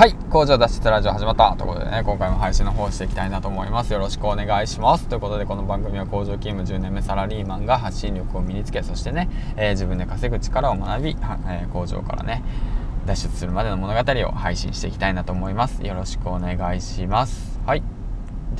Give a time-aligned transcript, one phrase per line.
[0.00, 3.92] はい、工場脱出ラジオ始まったということでね、今回も配信の方していきたいなと思います。
[3.92, 5.06] よろしくお願いします。
[5.08, 9.28] ということで、この番組は工場勤務10年目サラリーマンが発信力を身につけ、そしてね、
[9.58, 12.42] えー、自分で稼ぐ力を学び、えー、工場からね、
[13.04, 15.84] 脱出するまでの物語を配信していきたいなと思います。
[15.84, 17.60] よろしくお願いします。
[17.66, 17.99] はい。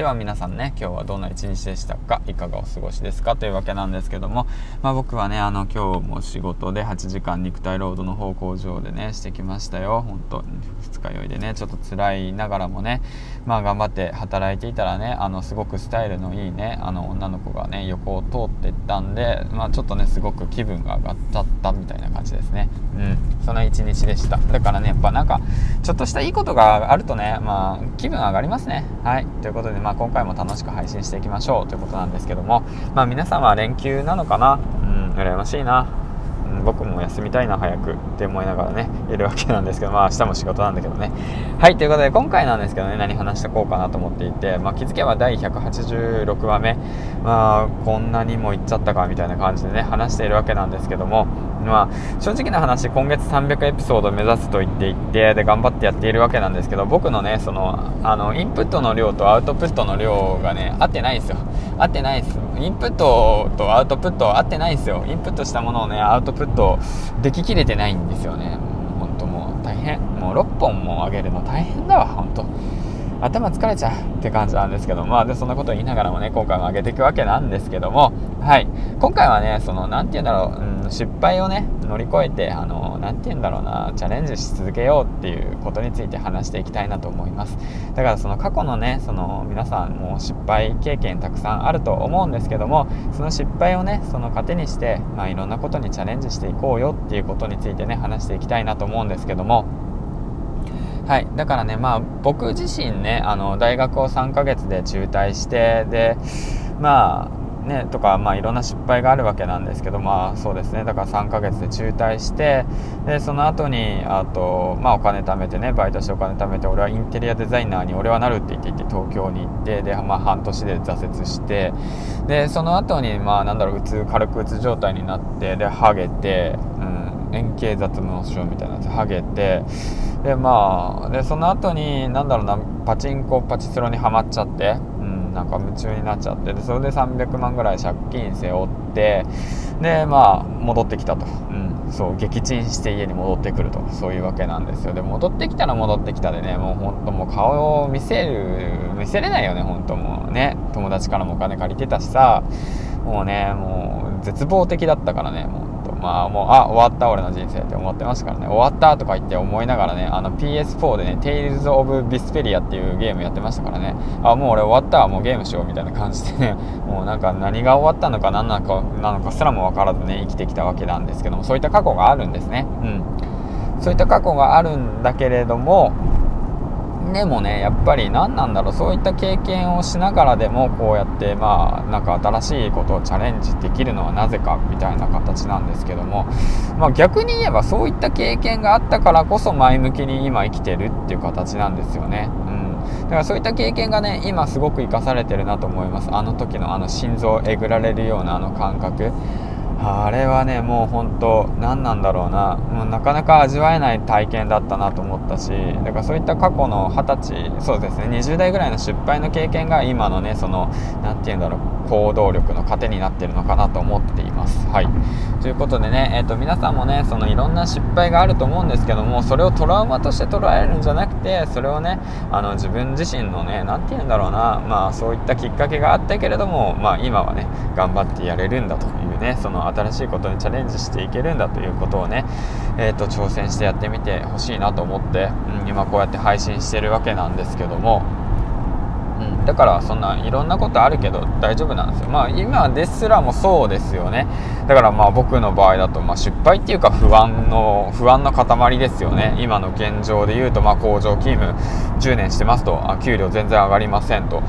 [0.01, 2.23] では皆さんね今日はどんな一日でしたか？
[2.27, 3.37] いかがお過ごしですか？
[3.37, 4.47] というわけなんですけども、
[4.81, 10.01] まあ、僕はねあの今日も仕事で8時間肉体労働の方工場でねしてきましたよ。
[10.01, 10.49] 本当に
[10.81, 13.03] 二日酔いでねちょっと辛いながらもね
[13.45, 22.71] まあ頑張って働いていたらねあのすごくスタイルのいいねあの女の子がね横を通っていったんでまあちょっとねすごく気分が上がっちゃったみたいな感じですね。
[22.97, 23.19] うん。
[23.45, 24.39] その一日でした。
[24.39, 25.43] だからねやっぱなんか
[25.83, 28.87] ちょっとしたいいことがあるとねまあ気分上がりますね。
[29.05, 29.27] はい。
[29.43, 32.63] ということでまあ、ま今回も楽しく配信していきましょうということなんですけども、
[32.95, 34.55] まあ、皆さんは連休なのかな？
[34.55, 35.87] うん羨ましいな。
[36.65, 41.11] 僕も休みたいな早くって思いながらねいるわけなんですけどまあ明日も仕事なんだけどね。
[41.59, 46.75] はいということで今回なんですけどね何話してこうかなと思っていて、まあ、気づけば第186話目
[47.23, 51.27] まあこんなにも行っちゃったかみたいな感じでね話しているわけなんですけども
[51.65, 61.37] まあ正直な話今月300エピソード目指すと言っていてで頑張ってやっているわけなんですけど僕のねそのあのインプットの量とアウトプットの量がね合ってないんですよ。
[61.79, 62.43] 合ってないですよ。
[62.59, 65.05] インプットとアウトプット合ってないんですよ。
[65.07, 66.79] インプットしたものをねアウトプット
[67.21, 68.57] でききれてないんですよね。
[68.99, 70.01] 本当もう大変。
[70.01, 72.47] もう6本も上げるの大変だわ本当。
[73.21, 78.67] 頭疲れちゃうって感じなんですけどまあでそんなこと言いながらもね今回も上げていくわけなんですけどもはい。
[78.99, 87.57] 今回はねその何て言うんだろう、うん、失敗をね乗り越えてあの何て言うんだろうなチャレンジし続けようっていうことについて話していきたいなと思います。
[87.95, 99.65] だからその過去のねその皆さんも失敗経験たくさんあると思うんですけどもその失敗をねその糧にして、まあ、いろんなことにチャレンジしていこうよっていうことについてね話していきたいなと思うんですけども
[101.11, 106.17] はい、だからね、まあ、僕自身ねあの大学を3ヶ月で中退してで
[106.79, 110.85] まあねとか、まあ、いろんな失敗があるわけなんですけどまあそうですね。
[110.85, 112.65] だから3ヶ月で中退して
[113.07, 121.73] でその後にあとまあお金貯めてねバイトしてお金貯めて俺はインテリアデザイナーに俺はなるって言っていて東京に行ってで、まあ、半年で挫折して
[122.29, 126.57] でその後にまあなんだろううつ軽くうつ状態になってでハゲて、
[127.33, 129.63] 円形脱毛症みたいなやつハゲて
[130.23, 139.25] でまあでその後に何だろうなパチンコパチスロにはまっちゃって、うん、なんか夢中になっちゃってでそれで300万ぐらい借金背負って
[139.81, 141.29] でまあ戻ってきたと、う
[141.89, 143.81] ん、そう撃沈して家に戻ってくると。
[143.93, 144.93] そういうわけなんですよ。
[144.93, 150.57] で戻ってきたら戻ってきたでねもう本当もう顔を見せる見せれないよね本当もうね。
[150.75, 152.43] 友達からもお金借りてたしさ
[153.05, 155.70] もうねもう絶望的だったからねもう。
[156.01, 166.57] まあもう、あ、終わった俺の人生って思ってましたからね、終わったとか言って思いながらね、あの PS4 でね、Tales of Vesperia っていうゲームやってましたからね、あ、もう俺終わった、もうゲームしようみたいな感じでね、
[166.87, 172.67] もうなんか何が終わったのか何なのかなのかすらも分からずね、生きてきたわけなんですけども、そういった過去があるんですね。
[172.83, 173.03] うん。
[173.81, 175.93] そういった過去があるんだけれども、
[177.13, 186.25] でもねやっぱり何なんだろうそういった経験をしながらでもこうやってまあなんか新しいことをチャレンジできるのはなぜかみたいな形なんですけども、
[186.79, 192.31] まあ、逆に言えばそういった経験があったからこそ前向きに今生きてるっていう形なんですよね。
[192.47, 196.09] うん、だからそういった経験がね今すごく生かされてるなと思います。
[196.13, 199.13] あの時のあの心臓をえぐられるようなあの感覚。
[199.83, 202.57] あれはねもう本当何なんだろうな。
[202.57, 205.51] もうなかなか味わえない体験だったなと思ったし
[205.85, 210.71] だからそういった過去の二十歳そうですね20代ぐらいの失敗の経験が今のねその
[211.03, 214.67] 何て言うんだろう行動力の糧になってるのかなと思っています。
[214.69, 214.89] はい。
[215.43, 221.99] ということでね、えーと、皆さんもねそのいろんな失敗があると思うんですけどもそれをトラウマとして捉えるんじゃなくてそれをね
[222.31, 224.61] あの自分自身のね何て言うんだろうな。
[224.61, 232.25] まあそういったきっかけがあったけれどもまあ今はね頑張ってやれるんだというねその新しいことにチャレンジしていけるんだということをね、
[232.79, 235.31] えーと、挑戦してやってみてほしいなと思って、
[235.63, 238.20] うん、今こうやって配信してるわけなんですけども。
[239.51, 242.09] だからそんないろんなことあるけど大丈夫なんですよ。
[242.09, 244.29] まあ今ですらもそうですよね。
[244.69, 249.37] だからまあ僕の場合だとま失敗っていうか不安の不安の塊ですよね。
[249.41, 251.53] 今の現状で言うとまあ工場勤務
[251.99, 252.89] 10年してますと。
[252.89, 254.41] あ給料全然上がりませんと。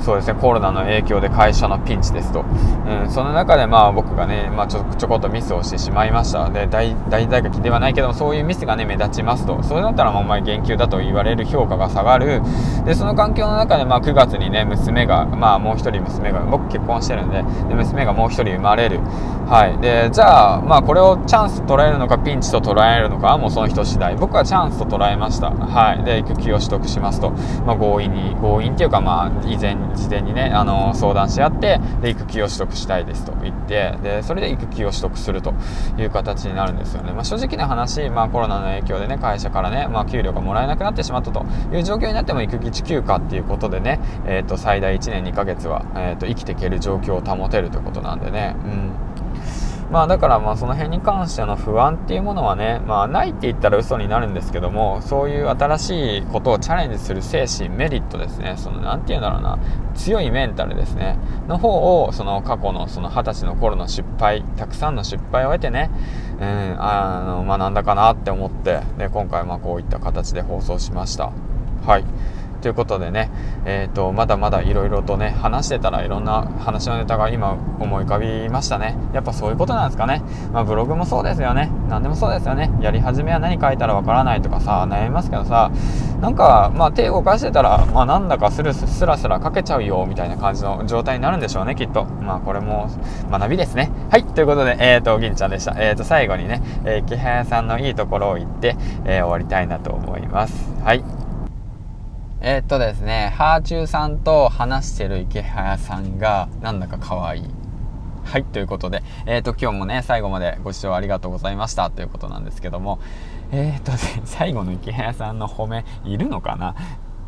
[0.00, 0.38] そうですね。
[0.40, 6.48] コロナの影響で会社のピンチですと、うん、その中でまあ僕がね、まあ、ちょちょこっとミスをしてしまいました。
[6.48, 9.62] で大大打撃ではないけどもそういうミスがね目立ちますと。
[9.62, 12.42] それだったらもうお前減給だと言われる評価が下がる。
[12.84, 19.00] でその環境の中でまあ9月にね娘がまあもう一人娘が僕結婚してるんでで娘がもう一人生まれる。
[19.48, 19.80] はい。
[19.80, 24.16] でじゃあまあこれをチャンス捉えるのかピンチと捉えるのかはもうその人次第。
[24.16, 25.50] 僕はチャンスと捉えました。
[25.50, 26.04] はい。
[26.04, 27.30] で育休を取得しますと、
[27.66, 35.54] まあ、強引に強引っていうかまあ以前事前にねあの相談し合ってで育休を取得したいですと言ってでそれで育休を取得すると
[35.98, 48.92] いう形になるんですよね、まあ、正直な話、まあ、コロナの影響でね会社からね、まあ、給料がもらえなくなってしまったという状況になっても育児休暇っていうことでね、え、と最大1年2ヶ月は、えー、と生きていける状況を保てるということなんでね、うん。
[49.90, 59.58] まあだからまあその辺に関しての不安っていうものはね、まあないって言ったら嘘になるんですけども、そういう新しいことをチャレンジする精神、メリットですね、そのなんて言うんだろうな、
[59.94, 61.18] 強いメンタルですね、
[61.48, 65.90] の方をその過去のその二十歳の頃の失敗、たくさんの失敗を得てね、
[66.38, 71.32] うん、あの学んだかなって思って、で今回まあこういった形で放送しました。
[71.86, 72.04] はい。
[72.60, 73.30] ということでね、
[73.64, 78.96] えーと、まだまだいろいろとね話してたらいろんな話のネタが今思い浮かびましたね。
[79.12, 80.22] やっぱそういうことなんですかね、
[80.52, 81.70] まあ、ブログもそうですよね。
[81.88, 82.70] 何でもそうですよね。
[82.80, 85.70] やり始めは何書いたらわからないとかさ悩みますけどさ
[86.20, 92.04] なんかまあ手動かしてたら、まあ、なんだかスルスラスラ書けちゃうよみたいな感じの状態になるんでしょうねきっと。
[92.04, 92.90] まあこれも
[93.30, 93.90] 学びですね。
[94.10, 95.76] はいということでえっ、ー、と銀ちゃんでした。
[95.78, 100.54] えっ、ー、と最後にね、えー、木早さんのいいところを言って、えー、終わりたいなと思います。
[100.82, 101.17] はい。
[102.40, 107.44] え、っとですね、ハーチューさんと話してる池早さんがなんだか可愛い。
[108.22, 113.00] はい、ということで、えー、っと、今日もね、最後までご視聴ありがとうございましたということなんですけども、
[113.50, 116.76] えー、とね、最後の池早さんの褒め、いるのかな？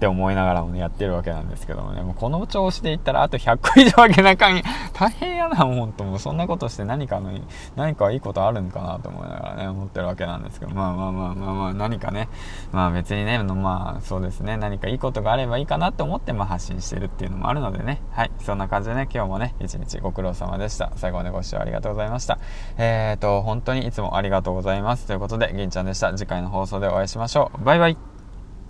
[0.00, 4.62] って思いながらもね、やってるわけなんですけどもね、もうこの調子でいったらあと100個以上あげなかん
[4.98, 7.30] 大変やな、もんと、もうそんなことして何かの、
[7.76, 12.30] 何かいいことあるんかなと思いながらね、思ってるわけなんですけど、まあまあまあまあまあ、何かね、
[12.72, 20.92] まあ別にね、まあそうですね、何かいいことがあればいいかなと思ってまあ発信してるっていうのもあるのでね、はい、そんな感じでね、今日もね、一日ご苦労様でした。
[20.96, 22.38] 最後までご視聴ありがとうございました。
[22.78, 25.06] えーと、本当にいつもありがとうございます。
[25.06, 26.16] ということで、銀ちゃんでした。
[26.16, 27.64] 次回の放送でお会いしましょう。
[27.64, 28.09] バイバイ。